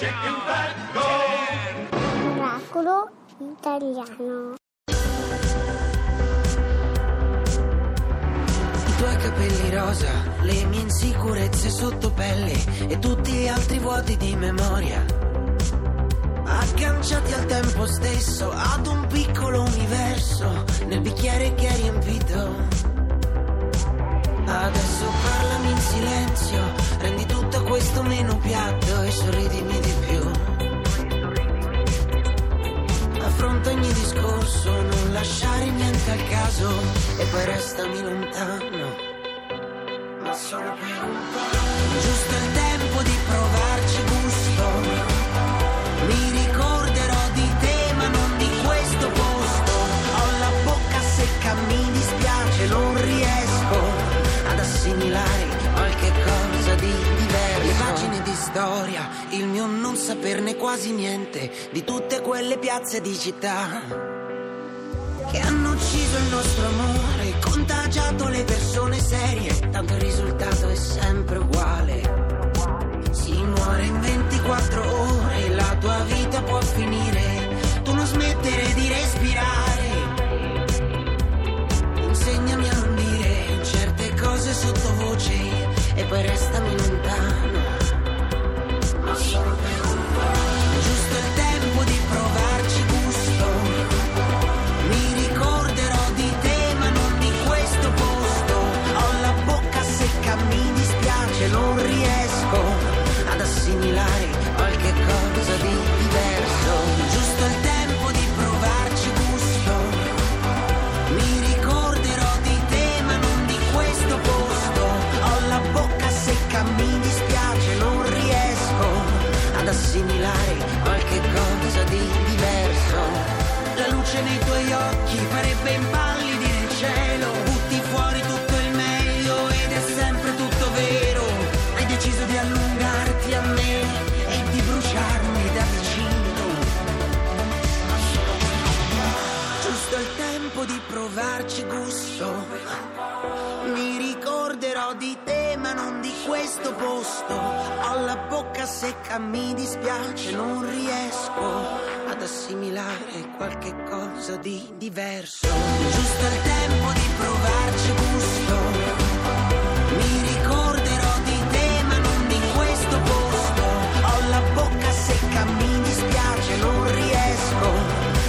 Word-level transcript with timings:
chicken 0.00 0.36
fat, 0.46 0.72
go! 0.94 1.08
Oracolo 2.32 3.10
italiano. 3.38 4.54
I 8.86 8.94
tuoi 8.96 9.16
capelli 9.16 9.70
rosa, 9.74 10.10
le 10.40 10.64
mie 10.64 10.80
insicurezze 10.80 11.68
sotto 11.68 12.10
pelle 12.12 12.54
e 12.88 12.98
tutti 12.98 13.30
gli 13.30 13.46
altri 13.46 13.78
vuoti 13.78 14.16
di 14.16 14.34
memoria. 14.36 15.04
Agganciati 16.46 17.32
al 17.34 17.44
tempo 17.44 17.86
stesso, 17.86 18.50
ad 18.50 18.86
un 18.86 19.06
piccolo 19.06 19.64
universo, 19.64 20.64
nel 20.86 21.02
bicchiere 21.02 21.52
che 21.54 21.68
caso 36.60 36.82
e 37.16 37.24
poi 37.26 37.44
restami 37.46 38.02
lontano. 38.02 38.94
Ma 40.22 40.34
solo 40.34 40.74
per 40.74 41.02
un 41.02 41.18
po'. 41.32 41.58
Giusto 42.00 42.34
il 42.34 42.52
tempo 42.52 43.02
di 43.02 43.16
provarci 43.26 44.02
gusto. 44.02 44.64
Mi 46.06 46.30
ricorderò 46.42 47.22
di 47.32 47.48
te, 47.60 47.94
ma 47.96 48.08
non 48.08 48.36
di 48.36 48.50
questo 48.64 49.08
posto. 49.08 49.72
Ho 50.16 50.38
la 50.38 50.50
bocca 50.64 51.00
secca, 51.00 51.54
mi 51.66 51.90
dispiace, 51.92 52.66
non 52.66 53.02
riesco 53.02 53.78
ad 54.48 54.58
assimilare 54.58 55.46
qualche 55.72 56.12
cosa 56.24 56.74
di 56.74 56.92
diverso. 57.16 57.66
Le 57.66 57.74
pagine 57.78 58.22
di 58.22 58.34
storia, 58.34 59.08
il 59.30 59.46
mio 59.46 59.66
non 59.66 59.96
saperne 59.96 60.56
quasi 60.56 60.92
niente 60.92 61.50
di 61.72 61.84
tutte 61.84 62.20
quelle 62.20 62.58
piazze 62.58 63.00
di 63.00 63.16
città 63.16 64.18
che 65.30 65.38
hanno 65.38 65.70
ucciso 65.70 66.16
il 66.18 66.28
nostro 66.30 66.66
amore, 66.66 67.34
contagiato 67.40 68.28
le 68.28 68.44
persone 68.44 69.00
serie, 69.00 69.70
tanto 69.70 69.94
il 69.94 70.00
risultato 70.00 70.68
è 70.68 70.74
sempre 70.74 71.38
uguale. 71.38 72.28
Si 73.12 73.32
muore 73.32 73.84
in 73.84 74.00
24 74.00 75.00
ore, 75.00 75.48
la 75.50 75.76
tua 75.78 76.02
vita 76.04 76.42
può 76.42 76.60
finire, 76.60 77.48
tu 77.82 77.92
non 77.94 78.06
smettere 78.06 78.74
di 78.74 78.88
respirare. 78.88 79.88
Insegnami 82.02 82.68
a 82.68 82.74
non 82.74 82.94
dire 82.96 83.64
certe 83.64 84.14
cose 84.14 84.52
sottovoce 84.52 85.38
e 85.94 86.04
poi 86.04 86.22
restami 86.22 86.69
secca, 148.80 149.18
mi 149.18 149.52
dispiace, 149.52 150.30
non 150.30 150.64
riesco 150.64 151.48
ad 152.08 152.22
assimilare 152.22 153.28
qualche 153.36 153.74
cosa 153.84 154.36
di 154.36 154.72
diverso. 154.78 155.48
Giusto 155.48 156.24
il 156.24 156.40
tempo 156.40 156.88
di 157.00 157.08
provarci 157.18 157.90
gusto. 158.04 158.56
Mi 160.00 160.12
ricorderò 160.32 161.12
di 161.24 161.38
te, 161.50 161.82
ma 161.88 161.98
non 161.98 162.26
di 162.28 162.40
questo 162.56 162.96
posto. 163.12 163.62
Ho 164.08 164.28
la 164.30 164.42
bocca 164.54 164.90
secca, 164.92 165.44
mi 165.44 165.82
dispiace, 165.82 166.56
non 166.56 166.94
riesco 166.94 167.68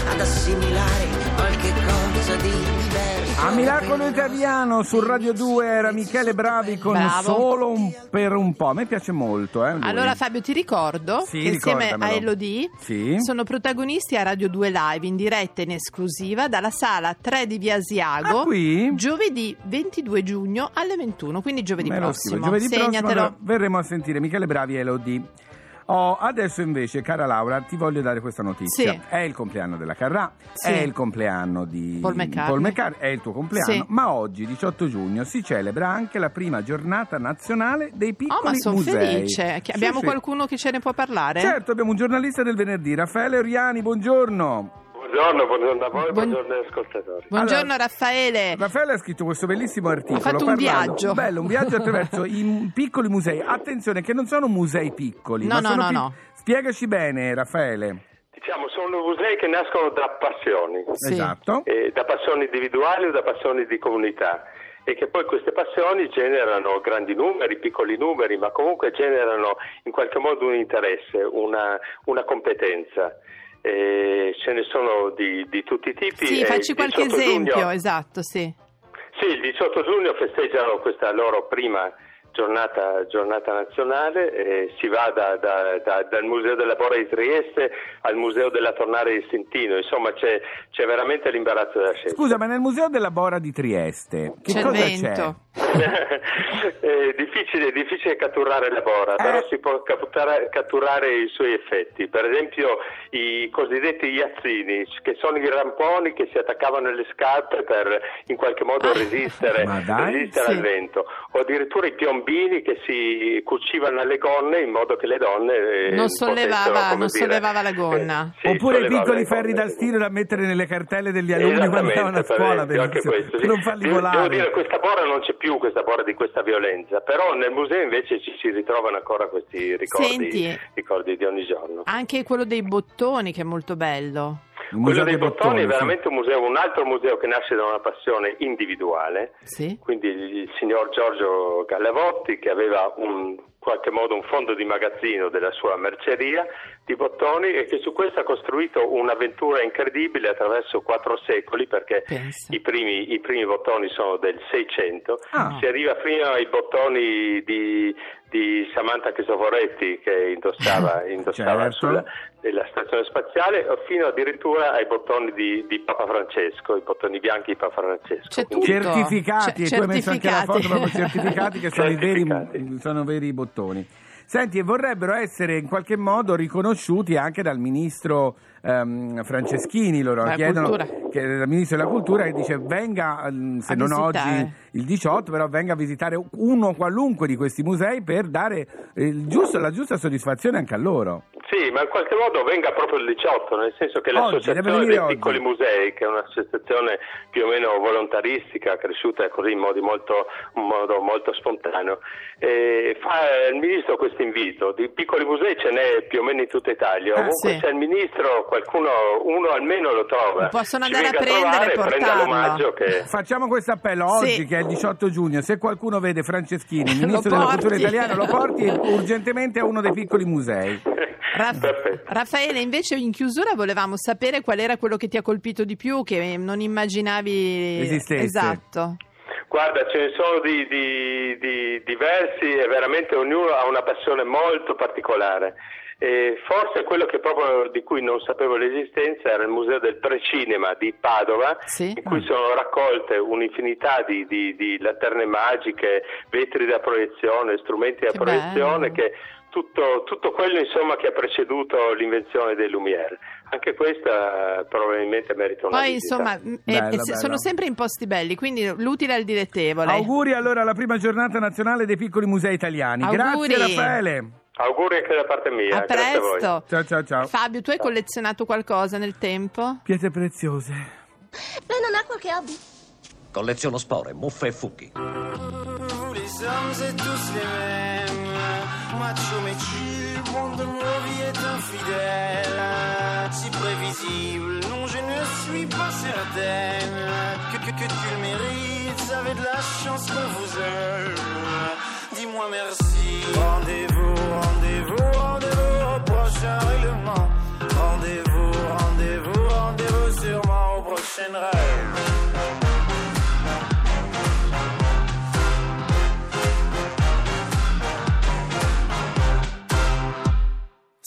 ad 0.09 0.19
assimilare 0.19 1.07
qualche 1.35 1.73
cosa 1.87 2.35
di 2.35 2.51
diverso. 2.51 3.10
A 3.43 3.49
Miracolo 3.55 4.07
Italiano 4.07 4.83
su 4.83 4.99
Radio 4.99 5.33
2 5.33 5.65
era 5.65 5.91
Michele 5.91 6.33
Bravi 6.35 6.77
con 6.77 6.93
Bravo. 6.93 7.21
Solo 7.23 7.71
un- 7.71 7.91
per 8.11 8.33
un 8.35 8.53
po'. 8.53 8.67
A 8.67 8.73
me 8.73 8.85
piace 8.85 9.11
molto. 9.11 9.65
Eh, 9.65 9.73
lui. 9.73 9.81
Allora 9.83 10.13
Fabio 10.13 10.41
ti 10.41 10.53
ricordo 10.53 11.23
Sì, 11.25 11.39
che 11.39 11.47
insieme 11.49 11.85
a 11.85 11.93
ricordamelo. 11.95 12.17
Elodie 12.19 12.69
Sì. 12.79 13.15
sono 13.19 13.43
protagonisti 13.43 14.15
a 14.15 14.21
Radio 14.21 14.47
2 14.47 14.69
Live 14.69 15.07
in 15.07 15.15
diretta 15.15 15.63
in 15.63 15.71
esclusiva 15.71 16.47
dalla 16.47 16.69
sala 16.69 17.15
3 17.19 17.47
di 17.47 17.57
Via 17.57 17.75
Asiago 17.75 18.41
Ah, 18.41 18.43
qui? 18.43 18.93
giovedì 18.95 19.55
22 19.63 20.21
giugno 20.21 20.69
alle 20.73 20.95
21, 20.95 21.41
quindi 21.41 21.63
giovedì 21.63 21.89
Me 21.89 21.95
lo 21.99 22.05
prossimo. 22.09 22.39
Giovedì 22.43 22.67
prossimo 22.67 22.85
Segnatelo. 22.91 23.19
allora, 23.21 23.35
verremo 23.39 23.77
a 23.79 23.83
sentire 23.83 24.19
Michele 24.19 24.45
Bravi 24.45 24.75
e 24.75 24.79
Elodie. 24.79 25.21
Oh, 25.85 26.15
adesso 26.17 26.61
invece, 26.61 27.01
cara 27.01 27.25
Laura, 27.25 27.59
ti 27.61 27.75
voglio 27.75 28.01
dare 28.01 28.19
questa 28.21 28.43
notizia. 28.43 28.91
Sì. 28.91 28.99
È 29.09 29.17
il 29.17 29.33
compleanno 29.33 29.77
della 29.77 29.93
Carrà, 29.93 30.31
Sì. 30.53 30.67
è 30.69 30.77
il 30.81 30.93
compleanno 30.93 31.65
di 31.65 31.97
Paul 32.01 32.15
McCartney. 32.15 32.59
McCartney, 32.59 33.09
è 33.09 33.11
il 33.11 33.21
tuo 33.21 33.31
compleanno, 33.33 33.71
Sì. 33.71 33.83
ma 33.87 34.11
oggi, 34.13 34.45
18 34.45 34.87
giugno, 34.87 35.23
si 35.23 35.43
celebra 35.43 35.89
anche 35.89 36.19
la 36.19 36.29
prima 36.29 36.63
giornata 36.63 37.17
nazionale 37.17 37.91
dei 37.93 38.13
piccoli 38.13 38.39
Oh, 38.39 38.49
ma 38.49 38.53
sono 38.55 38.75
musei. 38.75 38.93
felice. 38.93 39.59
Che 39.61 39.71
abbiamo 39.73 39.99
qualcuno 40.01 40.45
che 40.45 40.57
ce 40.57 40.71
ne 40.71 40.79
può 40.79 40.93
parlare? 40.93 41.39
Certo, 41.41 41.71
abbiamo 41.71 41.89
un 41.91 41.97
giornalista 41.97 42.43
del 42.43 42.55
venerdì, 42.55 42.95
Raffaele 42.95 43.37
Oriani, 43.37 43.81
buongiorno. 43.81 44.79
Buongiorno, 45.11 45.45
buongiorno 45.45 45.85
a 45.85 45.89
voi, 45.89 46.01
Buon- 46.03 46.13
buongiorno 46.13 46.53
agli 46.53 46.65
ascoltatori. 46.67 47.25
Buongiorno 47.27 47.59
Allora- 47.73 47.77
Raffaele. 47.83 48.55
Raffaele 48.57 48.93
ha 48.93 48.97
scritto 48.97 49.25
questo 49.25 49.45
bellissimo 49.45 49.89
articolo. 49.89 50.19
Ha 50.19 50.21
fatto 50.21 50.45
un 50.45 50.55
parlando- 50.55 50.85
viaggio. 50.85 51.13
Bello, 51.13 51.41
un 51.41 51.47
viaggio 51.47 51.75
attraverso 51.75 52.23
i 52.23 52.41
m- 52.43 52.71
piccoli 52.73 53.09
musei. 53.09 53.41
Attenzione, 53.45 54.01
che 54.01 54.13
non 54.13 54.25
sono 54.25 54.47
musei 54.47 54.93
piccoli. 54.93 55.47
No, 55.47 55.55
ma 55.55 55.59
no, 55.59 55.67
sono 55.67 55.81
no, 55.81 55.87
pi- 55.89 55.93
no. 55.95 56.13
Spiegaci 56.35 56.87
bene, 56.87 57.35
Raffaele. 57.35 57.97
Diciamo, 58.31 58.69
sono 58.69 58.99
musei 59.05 59.35
che 59.35 59.47
nascono 59.47 59.89
da 59.89 60.09
passioni, 60.17 60.85
Sì. 60.93 61.11
Esatto. 61.11 61.63
eh, 61.65 61.91
da 61.93 62.05
passioni 62.05 62.45
individuali 62.45 63.07
o 63.07 63.11
da 63.11 63.21
passioni 63.21 63.65
di 63.65 63.77
comunità 63.79 64.43
e 64.85 64.95
che 64.95 65.07
poi 65.07 65.25
queste 65.25 65.51
passioni 65.51 66.07
generano 66.07 66.79
grandi 66.79 67.13
numeri, 67.15 67.59
piccoli 67.59 67.97
numeri, 67.97 68.37
ma 68.37 68.49
comunque 68.51 68.91
generano 68.91 69.57
in 69.83 69.91
qualche 69.91 70.19
modo 70.19 70.47
un 70.47 70.55
interesse, 70.55 71.17
una, 71.21 71.77
una 72.05 72.23
competenza. 72.23 73.13
Eh, 73.61 74.35
ce 74.43 74.53
ne 74.53 74.63
sono 74.63 75.11
di, 75.15 75.45
di 75.49 75.63
tutti 75.63 75.89
i 75.89 75.93
tipi. 75.93 76.25
Sì, 76.25 76.45
facci 76.45 76.73
qualche 76.73 77.03
18 77.03 77.21
esempio, 77.21 77.53
giugno- 77.53 77.69
esatto, 77.71 78.21
sì. 78.23 78.51
Sì, 79.19 79.25
il 79.27 79.41
18 79.41 79.83
giugno 79.83 80.13
festeggiano 80.15 80.79
questa 80.79 81.11
loro 81.13 81.47
prima 81.47 81.91
giornata, 82.31 83.05
giornata 83.07 83.51
nazionale, 83.53 84.31
eh, 84.33 84.73
si 84.79 84.87
va 84.87 85.11
da- 85.13 85.35
da- 85.35 85.77
da- 85.83 86.07
dal 86.09 86.23
Museo 86.23 86.55
della 86.55 86.75
Bora 86.75 86.95
di 86.95 87.05
Trieste 87.09 87.69
al 88.01 88.15
Museo 88.15 88.49
della 88.49 88.71
Tornare 88.71 89.19
di 89.19 89.27
Sentino, 89.29 89.75
insomma 89.75 90.13
c'è, 90.13 90.41
c'è 90.71 90.85
veramente 90.85 91.29
l'imbarazzo 91.29 91.77
della 91.79 91.91
scelta. 91.93 92.15
Scusa, 92.15 92.37
ma 92.37 92.45
nel 92.45 92.59
museo 92.61 92.87
della 92.87 93.11
Bora 93.11 93.37
di 93.37 93.51
Trieste, 93.51 94.33
che 94.41 94.53
C'è 94.53 94.59
il 94.59 94.65
cosa 94.65 94.83
vento. 94.85 95.35
È 95.53 97.13
difficile, 97.17 97.71
difficile 97.71 98.15
catturare 98.15 98.71
la 98.71 98.81
Bora, 98.81 99.13
Eh. 99.15 99.23
però 99.23 99.45
si 99.49 99.57
può 99.59 99.81
catturare, 99.83 100.47
catturare 100.49 101.13
i 101.23 101.27
suoi 101.29 101.53
effetti. 101.53 102.07
Per 102.07 102.25
esempio 102.25 102.77
i 103.11 103.49
cosiddetti 103.51 104.07
iazzini, 104.07 104.85
che 105.01 105.15
sono 105.19 105.37
i 105.37 105.49
ramponi 105.49 106.13
che 106.13 106.29
si 106.31 106.37
attaccavano 106.37 106.87
alle 106.87 107.05
scarpe 107.11 107.63
per 107.63 107.99
in 108.27 108.37
qualche 108.37 108.63
modo 108.63 108.93
resistere, 108.93 109.65
Ma 109.67 109.81
dai, 109.85 110.13
resistere 110.13 110.45
sì. 110.45 110.51
al 110.51 110.61
vento, 110.61 111.05
o 111.31 111.39
addirittura 111.39 111.87
i 111.87 111.93
piombini 111.93 112.61
che 112.61 112.79
si 112.85 113.41
cucivano 113.43 113.99
alle 113.99 114.17
gonne 114.17 114.61
in 114.61 114.69
modo 114.71 114.95
che 114.95 115.07
le 115.07 115.17
donne 115.17 115.53
eh, 115.55 115.91
Non 115.91 116.07
sollevava- 116.09 116.89
non 116.95 117.07
dire, 117.07 117.09
sollevava 117.09 117.61
la 117.61 117.71
gonna. 117.73 118.31
eh, 118.35 118.39
sì, 118.39 118.47
Oppure 118.55 118.79
i 118.79 118.87
piccoli 118.87 119.25
ferri 119.25 119.53
da 119.53 119.67
stiro 119.67 119.97
da 119.97 120.09
mettere 120.09 120.45
nelle 120.45 120.65
cartelle 120.65 121.11
degli 121.11 121.33
alunni 121.33 121.67
quando 121.67 121.89
andavano 121.89 122.17
a 122.17 122.23
per 122.23 122.35
scuola, 122.37 122.65
bellissimo, 122.65 123.11
questo, 123.13 123.31
per 123.31 123.39
sì. 123.41 123.45
non 123.47 123.61
farli 123.61 123.89
volare. 123.89 124.15
Devo 124.15 124.27
dire, 124.29 124.49
questa 124.51 124.77
bora 124.77 125.03
non 125.03 125.19
c'è 125.19 125.33
più 125.41 125.57
questa 125.57 125.81
paura 125.81 126.03
di 126.03 126.13
questa 126.13 126.43
violenza, 126.43 126.99
però 127.01 127.33
nel 127.33 127.49
museo 127.49 127.81
invece 127.81 128.21
ci 128.21 128.31
si 128.39 128.51
ritrovano 128.51 128.97
ancora 128.97 129.25
questi 129.27 129.75
ricordi, 129.75 130.07
Senti. 130.31 130.59
ricordi 130.75 131.17
di 131.17 131.25
ogni 131.25 131.43
giorno. 131.47 131.81
Anche 131.85 132.21
quello 132.23 132.43
dei 132.45 132.61
bottoni 132.61 133.33
che 133.33 133.41
è 133.41 133.43
molto 133.43 133.75
bello. 133.75 134.41
Il 134.69 134.77
Quello 134.77 134.83
Museo 134.85 135.03
dei 135.03 135.17
bottoni 135.17 135.57
è 135.57 135.61
sì. 135.61 135.65
veramente 135.67 136.07
un 136.07 136.13
museo, 136.13 136.41
un 136.43 136.55
altro 136.55 136.85
museo 136.85 137.17
che 137.17 137.25
nasce 137.27 137.55
da 137.55 137.65
una 137.65 137.79
passione 137.79 138.35
individuale, 138.37 139.33
Sì. 139.41 139.77
quindi 139.81 140.07
il 140.07 140.49
signor 140.59 140.89
Giorgio 140.89 141.65
Gallavotti 141.67 142.37
che 142.37 142.49
aveva 142.51 142.93
un, 142.97 143.29
in 143.31 143.37
qualche 143.59 143.89
modo 143.89 144.13
un 144.15 144.23
fondo 144.23 144.53
di 144.53 144.63
magazzino 144.63 145.29
della 145.29 145.51
sua 145.51 145.75
merceria 145.75 146.45
di 146.91 146.95
bottoni 146.97 147.53
e 147.53 147.65
che 147.65 147.79
su 147.79 147.93
questo 147.93 148.19
ha 148.19 148.23
costruito 148.23 148.91
un'avventura 148.93 149.61
incredibile 149.63 150.29
attraverso 150.29 150.81
quattro 150.81 151.17
secoli 151.25 151.67
perché 151.67 152.03
i 152.49 152.59
primi, 152.59 153.13
i 153.13 153.19
primi 153.19 153.45
bottoni 153.45 153.87
sono 153.89 154.17
del 154.17 154.39
600, 154.51 155.19
Ah. 155.31 155.57
si 155.59 155.65
arriva 155.65 155.95
fino 156.03 156.25
ai 156.27 156.47
bottoni 156.47 157.41
di, 157.43 157.95
di 158.29 158.69
Samantha 158.73 159.11
Cristoforetti 159.13 159.99
che 160.03 160.31
indossava, 160.33 161.05
indossava 161.09 161.69
Certo. 161.71 161.77
sulla, 161.87 162.03
della 162.41 162.65
stazione 162.71 163.03
spaziale 163.05 163.65
fino 163.87 164.07
addirittura 164.07 164.73
ai 164.73 164.85
bottoni 164.85 165.31
di, 165.33 165.65
di 165.67 165.79
Papa 165.79 166.05
Francesco, 166.05 166.75
i 166.75 166.81
bottoni 166.81 167.19
bianchi 167.19 167.51
di 167.51 167.57
Papa 167.57 167.81
Francesco. 167.81 168.27
C'è 168.27 168.45
Quindi- 168.45 168.65
tutto. 168.65 168.81
certificati, 168.81 169.65
Ce- 169.67 169.75
e 169.75 169.77
tu 169.77 169.81
hai 169.83 169.87
messo 169.87 170.09
anche 170.09 170.29
la 170.29 170.43
foto 170.43 170.59
certificati. 170.59 170.81
proprio 170.81 171.07
certificati 171.07 171.59
che 171.59 171.69
sono 171.69 171.89
i 171.89 171.95
veri, 171.95 172.25
Certificati. 172.25 172.79
sono 172.79 173.03
veri 173.03 173.33
bottoni. 173.33 173.87
Senti, 174.31 174.59
e 174.59 174.63
vorrebbero 174.63 175.13
essere 175.13 175.57
in 175.57 175.67
qualche 175.67 175.97
modo 175.97 176.35
riconosciuti 176.35 177.17
anche 177.17 177.41
dal 177.41 177.59
ministro 177.59 178.37
ehm, 178.61 179.23
Franceschini, 179.25 180.01
loro 180.01 180.23
La 180.23 180.35
chiedono, 180.35 180.69
cultura. 180.69 180.87
che 181.11 181.19
il 181.19 181.43
ministro 181.49 181.75
della 181.75 181.89
cultura 181.89 182.23
che 182.23 182.31
dice 182.31 182.57
venga, 182.57 183.25
ehm, 183.25 183.59
se 183.59 183.73
A 183.73 183.75
non 183.75 183.89
visitare. 183.89 184.29
oggi 184.39 184.53
il 184.71 184.85
18, 184.85 185.31
però 185.31 185.49
venga 185.49 185.73
a 185.73 185.75
visitare 185.75 186.17
uno 186.37 186.73
qualunque 186.75 187.27
di 187.27 187.35
questi 187.35 187.61
musei 187.61 188.03
per 188.03 188.29
dare 188.29 188.67
eh, 188.93 189.27
giusto- 189.27 189.59
la 189.59 189.69
giusta 189.69 189.97
soddisfazione 189.97 190.59
anche 190.59 190.75
a 190.75 190.77
loro. 190.77 191.23
Sì, 191.51 191.69
ma 191.69 191.81
in 191.81 191.89
qualche 191.89 192.15
modo 192.15 192.43
venga 192.43 192.71
proprio 192.71 192.97
il 192.99 193.05
18, 193.13 193.57
nel 193.57 193.73
senso 193.77 193.99
che 193.99 194.13
l'associazione 194.13 194.85
dei 194.85 194.95
oggi. 194.97 195.15
piccoli 195.15 195.39
musei, 195.41 195.91
che 195.93 196.05
è 196.05 196.07
un'associazione 196.07 196.97
più 197.29 197.43
o 197.43 197.47
meno 197.49 197.77
volontaristica, 197.79 198.77
cresciuta 198.77 199.27
così 199.27 199.51
in 199.51 199.59
modi 199.59 199.81
molto, 199.81 200.27
un 200.53 200.67
modo 200.67 201.01
molto 201.01 201.33
spontaneo, 201.33 201.99
eh, 202.39 202.95
fa 203.01 203.51
il 203.51 203.59
ministro 203.59 203.97
questo 203.97 204.21
invito. 204.21 204.71
Di 204.71 204.87
piccoli 204.89 205.25
musei 205.25 205.57
ce 205.59 205.71
n'è 205.71 206.03
più 206.07 206.21
o 206.21 206.23
meno 206.23 206.39
in 206.41 206.47
tutta 206.47 206.71
Italia. 206.71 207.15
Ah, 207.15 207.19
Ovunque 207.19 207.51
sì. 207.51 207.59
c'è 207.59 207.67
il 207.67 207.75
ministro, 207.75 208.45
qualcuno, 208.47 208.89
uno 209.23 209.49
almeno 209.49 209.91
lo 209.91 210.05
trova. 210.05 210.43
Lo 210.43 210.49
possono 210.49 210.85
andare 210.85 211.07
a 211.07 211.11
prendere 211.11 211.35
e 211.35 211.73
trovare, 211.73 211.89
prenda 211.89 212.05
portarlo. 212.07 212.23
l'omaggio 212.23 212.71
che... 212.73 212.85
Facciamo 213.05 213.47
questo 213.49 213.71
appello 213.73 214.07
Sì. 214.07 214.23
oggi, 214.23 214.45
che 214.45 214.55
è 214.55 214.59
il 214.61 214.67
18 214.67 215.09
giugno. 215.09 215.41
Se 215.41 215.57
qualcuno 215.57 215.99
vede 215.99 216.23
Franceschini, 216.23 216.95
ministro 217.03 217.29
della 217.29 217.43
cultura 217.45 217.75
italiana, 217.75 218.15
lo 218.15 218.25
porti 218.25 218.63
urgentemente 218.67 219.59
a 219.59 219.65
uno 219.65 219.81
dei 219.81 219.91
piccoli 219.91 220.23
musei. 220.23 220.79
Raff- 221.41 221.59
Perfetto. 221.59 222.13
Raffaele, 222.13 222.59
invece 222.59 222.95
in 222.95 223.11
chiusura 223.11 223.53
volevamo 223.55 223.97
sapere 223.97 224.41
qual 224.41 224.59
era 224.59 224.77
quello 224.77 224.97
che 224.97 225.07
ti 225.07 225.17
ha 225.17 225.21
colpito 225.21 225.63
di 225.63 225.75
più, 225.75 226.03
che 226.03 226.37
non 226.37 226.61
immaginavi 226.61 227.81
Esistesse. 227.81 228.23
Esatto. 228.23 228.95
Guarda, 229.47 229.85
ce 229.89 229.97
ne 229.99 230.11
sono 230.15 230.39
di, 230.39 230.65
di- 230.67 231.37
di 231.39 231.83
diversi 231.83 232.47
e 232.57 232.67
veramente 232.67 233.15
ognuno 233.15 233.49
ha 233.49 233.67
una 233.67 233.81
passione 233.83 234.23
molto 234.23 234.75
particolare. 234.75 235.55
E 236.03 236.41
forse 236.47 236.83
quello 236.83 237.05
che 237.05 237.19
proprio 237.19 237.69
di 237.69 237.83
cui 237.83 238.01
non 238.01 238.19
sapevo 238.21 238.55
l'esistenza 238.57 239.29
era 239.33 239.43
il 239.43 239.49
Museo 239.49 239.77
del 239.79 239.97
Precinema 239.97 240.73
di 240.79 240.93
Padova, 240.99 241.57
Sì. 241.65 241.93
in 241.95 242.01
cui 242.03 242.23
sono 242.25 242.55
raccolte 242.55 243.17
un'infinità 243.17 244.03
di, 244.07 244.25
di- 244.25 244.55
di 244.55 244.79
lanterne 244.79 245.25
magiche, 245.25 246.01
vetri 246.31 246.65
da 246.65 246.79
proiezione, 246.79 247.57
strumenti 247.59 248.03
da 248.05 248.11
Che 248.13 248.17
proiezione, 248.17 248.89
bello. 248.89 248.93
che 248.93 249.13
tutto, 249.51 250.03
tutto 250.05 250.31
quello 250.31 250.57
insomma 250.59 250.95
che 250.95 251.07
ha 251.07 251.11
preceduto 251.11 251.93
l'invenzione 251.93 252.55
dei 252.55 252.69
Lumière. 252.69 253.19
Anche 253.51 253.75
questa 253.75 254.61
eh, 254.61 254.65
probabilmente 254.65 255.35
merita 255.35 255.67
una 255.67 255.77
Poi 255.79 255.91
visita. 255.93 256.15
insomma 256.15 256.39
m- 256.41 256.53
e- 256.65 256.79
Bello, 256.79 256.87
e 256.87 256.97
se- 256.99 257.11
bello. 257.11 257.17
sono 257.19 257.37
sempre 257.37 257.65
in 257.65 257.75
posti 257.75 258.07
belli, 258.07 258.35
quindi 258.35 258.65
l'utile 258.77 259.13
al 259.13 259.23
dilettevole. 259.23 259.91
Auguri 259.91 260.33
allora 260.33 260.61
alla 260.61 260.73
prima 260.73 260.97
giornata 260.97 261.37
nazionale 261.37 261.85
dei 261.85 261.97
piccoli 261.97 262.25
musei 262.25 262.53
italiani. 262.55 263.03
Auguri. 263.03 263.53
Grazie 263.53 263.75
Raffaele. 263.75 264.31
Auguri 264.55 264.95
anche 264.97 265.15
da 265.15 265.23
parte 265.25 265.49
mia. 265.49 265.77
A 265.77 265.85
grazie 265.85 266.17
a 266.17 266.19
voi. 266.19 266.29
presto. 266.39 266.63
Ciao 266.67 266.83
ciao 266.85 267.03
ciao. 267.03 267.27
Fabio, 267.27 267.61
tu 267.61 267.69
hai 267.71 267.77
collezionato 267.77 268.45
qualcosa 268.45 268.97
nel 268.97 269.17
tempo? 269.17 269.77
Pietre 269.83 270.11
preziose. 270.11 270.71
Lei 271.67 271.79
non 271.81 271.93
ha 271.95 272.03
qualche 272.05 272.29
hobby? 272.33 272.57
Colleziono 273.31 273.77
spore, 273.77 274.13
muffe 274.13 274.47
e 274.47 274.51
fuchi. 274.51 274.91
Vous 274.93 276.13
les 276.13 276.43
hommes 276.43 276.81
êtes 276.81 276.95
tous 276.95 277.33
les 277.33 277.43
mêmes. 277.43 278.10
Macho 279.01 279.37
mais 279.43 279.57
chill, 279.65 280.21
monde 280.31 280.57
de 280.57 280.63
nos 280.63 280.97
vies 281.05 281.23
est 281.29 281.39
infidèle. 281.57 282.61
Si 283.31 283.49
prévisible, 283.49 284.59
non, 284.69 284.85
je 284.85 284.99
ne 285.11 285.19
suis 285.41 285.65
pas 285.65 285.89
certaine 285.89 286.97
que, 287.51 287.57
que, 287.65 287.71
que 287.79 287.87
tu 287.87 288.05
le 288.13 288.21
mérites. 288.21 289.11
Avez 289.19 289.33
de 289.33 289.43
la 289.43 289.61
chance 289.83 290.05
qu'on 290.05 290.29
vous 290.35 290.51
aime. 290.59 291.15
Dis-moi 292.15 292.45
merci. 292.51 293.23
Rendez-vous, 293.35 294.15
rendez-vous, 294.41 295.19
rendez-vous 295.19 295.77
au 295.95 295.99
prochain 296.11 296.57
règlement. 296.69 297.27
Rendez-vous, 297.83 298.51
rendez-vous, 298.77 299.47
rendez-vous 299.49 300.21
sûrement 300.21 300.77
au 300.77 300.81
prochain 300.83 301.31
rêve. 301.33 302.20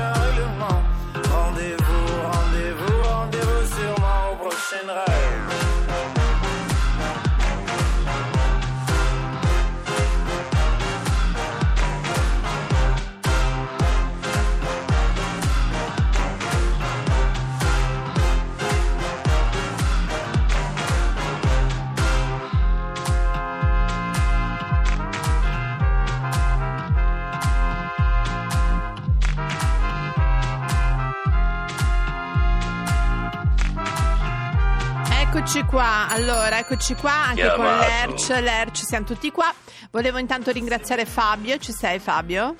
règlement. 0.00 0.82
Rendez-vous, 1.30 2.06
rendez-vous, 2.32 3.02
rendez-vous 3.02 3.74
sûrement 3.74 4.32
au 4.32 4.36
prochain 4.36 4.86
rêve. 4.88 5.11
Eccoci 35.34 35.62
qua, 35.62 36.08
allora 36.10 36.58
eccoci 36.58 36.94
qua 36.94 37.28
anche 37.28 37.46
con 37.56 37.64
Chiamato. 37.64 37.86
l'Erc, 37.86 38.28
l'Erc, 38.42 38.76
siamo 38.76 39.06
tutti 39.06 39.30
qua. 39.30 39.50
Volevo 39.90 40.18
intanto 40.18 40.50
ringraziare 40.50 41.06
Fabio, 41.06 41.56
ci 41.56 41.72
sei 41.72 41.98
Fabio? 41.98 42.54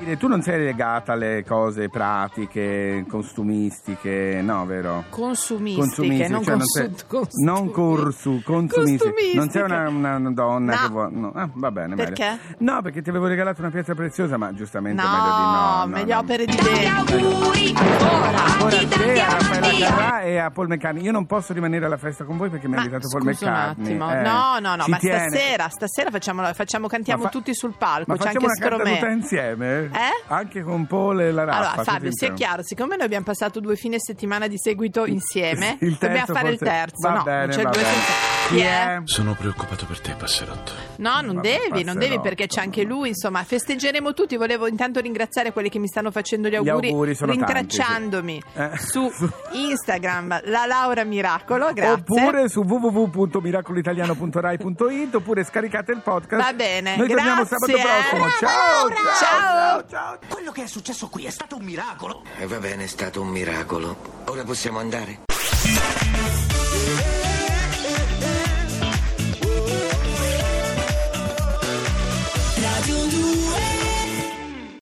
Tu 0.00 0.26
non 0.26 0.42
sei 0.42 0.58
legata 0.64 1.12
alle 1.12 1.44
cose 1.46 1.88
pratiche, 1.88 3.04
costumistiche, 3.08 4.40
no, 4.42 4.64
vero? 4.66 5.04
Consumistiche, 5.10 6.26
non 6.28 6.42
cioè 6.42 6.54
consu- 6.54 6.94
sei- 6.96 7.06
costumi. 7.06 7.44
non 7.44 7.70
corsu, 7.70 8.42
consumistiche. 8.42 9.32
Non 9.34 9.50
sei 9.50 9.62
una, 9.62 9.88
una 9.88 10.18
donna 10.32 10.74
No. 10.74 10.80
che 10.82 10.88
vuole. 10.88 11.10
No. 11.16 11.32
Ah, 11.34 11.48
va 11.52 11.70
bene, 11.70 11.94
meglio. 11.94 12.04
Perché? 12.14 12.38
No, 12.58 12.82
perché 12.82 13.02
ti 13.02 13.10
avevo 13.10 13.26
regalato 13.26 13.60
una 13.60 13.70
pietra 13.70 13.94
preziosa, 13.94 14.36
ma 14.36 14.52
giustamente 14.52 15.00
No, 15.02 15.08
meglio 15.08 15.24
di 15.24 15.42
no. 15.42 15.76
no, 15.78 15.86
meglio 15.86 16.14
no. 16.14 16.20
opere 16.20 16.44
di 16.46 16.56
Tanti 16.56 16.86
auguri 16.86 17.74
ancora. 17.76 18.64
Ora 18.64 18.76
Tanti, 18.76 18.88
te, 18.88 19.20
a 19.20 19.28
Raffaella. 19.28 19.86
Carrà 19.86 20.20
e 20.22 20.38
a 20.38 20.50
Paul 20.50 20.68
McCartney. 20.68 21.02
Io 21.04 21.12
non 21.12 21.26
posso 21.26 21.52
rimanere 21.52 21.84
alla 21.84 21.96
festa 21.98 22.24
con 22.24 22.36
voi 22.36 22.48
perché 22.50 22.66
mi 22.68 22.74
ha 22.74 22.78
Ma 22.78 22.84
invitato 22.84 23.08
Paul 23.10 23.24
McCartney. 23.24 23.86
attimo, 23.94 24.10
Eh, 24.12 24.22
no, 24.22 24.58
no, 24.60 24.74
no, 24.76 24.84
ma 24.88 24.96
tiene. 24.96 25.28
stasera, 25.28 25.68
stasera 25.68 26.10
facciamo, 26.10 26.42
facciamo 26.52 26.86
cantiamo 26.88 27.22
Ma 27.22 27.28
fa- 27.28 27.32
tutti 27.38 27.54
sul 27.54 27.74
palco, 27.78 28.12
Ma 28.12 28.16
c'è 28.16 28.24
facciamo 28.24 28.46
anche 28.46 28.60
una 28.62 28.68
carta 28.70 28.84
Scromè. 28.84 28.98
tuta 28.98 29.10
insieme? 29.12 29.89
Eh? 29.94 30.24
Anche 30.28 30.62
con 30.62 30.86
Paul 30.86 31.20
e 31.20 31.32
la 31.32 31.44
Raffa. 31.44 31.68
Allora, 31.72 31.82
Fabio, 31.84 32.10
sia 32.12 32.32
chiaro, 32.32 32.62
siccome 32.62 32.96
noi 32.96 33.04
abbiamo 33.06 33.24
passato 33.24 33.60
due 33.60 33.76
fine 33.76 33.96
settimana 33.98 34.46
di 34.46 34.58
seguito 34.58 35.06
insieme, 35.06 35.76
Il 35.80 35.98
terzo 35.98 36.06
dobbiamo 36.06 36.26
fare 36.34 36.50
il 36.52 36.58
forse- 36.58 36.72
terzo. 36.74 37.08
Va 37.08 37.14
no, 37.16 37.22
bene, 37.22 37.46
non 37.46 37.54
c'è 37.56 37.62
il 37.62 37.68
due 37.70 37.82
senza- 37.84 38.39
Chi 38.50 38.58
è? 38.60 39.00
Sono 39.04 39.34
preoccupato 39.34 39.86
per 39.86 40.00
te, 40.00 40.16
passerotto. 40.18 40.72
No, 40.96 41.20
non 41.20 41.36
Vabbè, 41.36 41.48
devi, 41.48 41.84
non 41.84 41.94
passerò. 41.94 42.14
devi 42.14 42.20
perché 42.20 42.48
c'è 42.48 42.60
anche 42.60 42.82
lui, 42.82 43.10
insomma, 43.10 43.44
festeggeremo 43.44 44.12
tutti. 44.12 44.34
Volevo 44.36 44.66
intanto 44.66 44.98
ringraziare 44.98 45.52
quelli 45.52 45.68
che 45.68 45.78
mi 45.78 45.86
stanno 45.86 46.10
facendo 46.10 46.48
gli 46.48 46.58
Gli 46.58 46.68
auguri, 46.68 46.88
auguri 46.88 47.14
sono 47.14 47.32
tanti, 47.36 47.52
rintracciandomi 47.52 48.42
sì. 48.52 48.58
Eh. 48.60 48.70
su 48.76 49.08
Instagram, 49.52 50.40
la 50.46 50.66
Laura 50.66 51.04
Miracolo, 51.04 51.72
grazie. 51.72 51.92
Oppure 51.92 52.48
su 52.48 52.62
www.miracolitaliano.rai.it 52.62 55.14
oppure 55.14 55.44
scaricate 55.44 55.92
il 55.92 56.00
podcast. 56.02 56.42
Va 56.42 56.52
bene, 56.52 56.96
Noi 56.96 57.06
torniamo 57.06 57.44
grazie, 57.44 57.56
sabato 57.56 57.78
eh. 57.78 57.82
prossimo. 58.10 58.28
Ciao, 58.50 58.88
ciao, 58.88 59.14
Ciao. 59.14 59.20
ciao, 59.20 59.84
ciao. 59.88 60.18
Quello 60.28 60.50
che 60.50 60.64
è 60.64 60.66
successo 60.66 61.06
qui 61.08 61.24
è 61.24 61.30
stato 61.30 61.54
un 61.56 61.62
miracolo. 61.62 62.24
E 62.36 62.46
va 62.46 62.58
bene, 62.58 62.82
è 62.84 62.88
stato 62.88 63.20
un 63.20 63.28
miracolo. 63.28 63.96
Ora 64.24 64.42
possiamo 64.42 64.80
andare? 64.80 65.20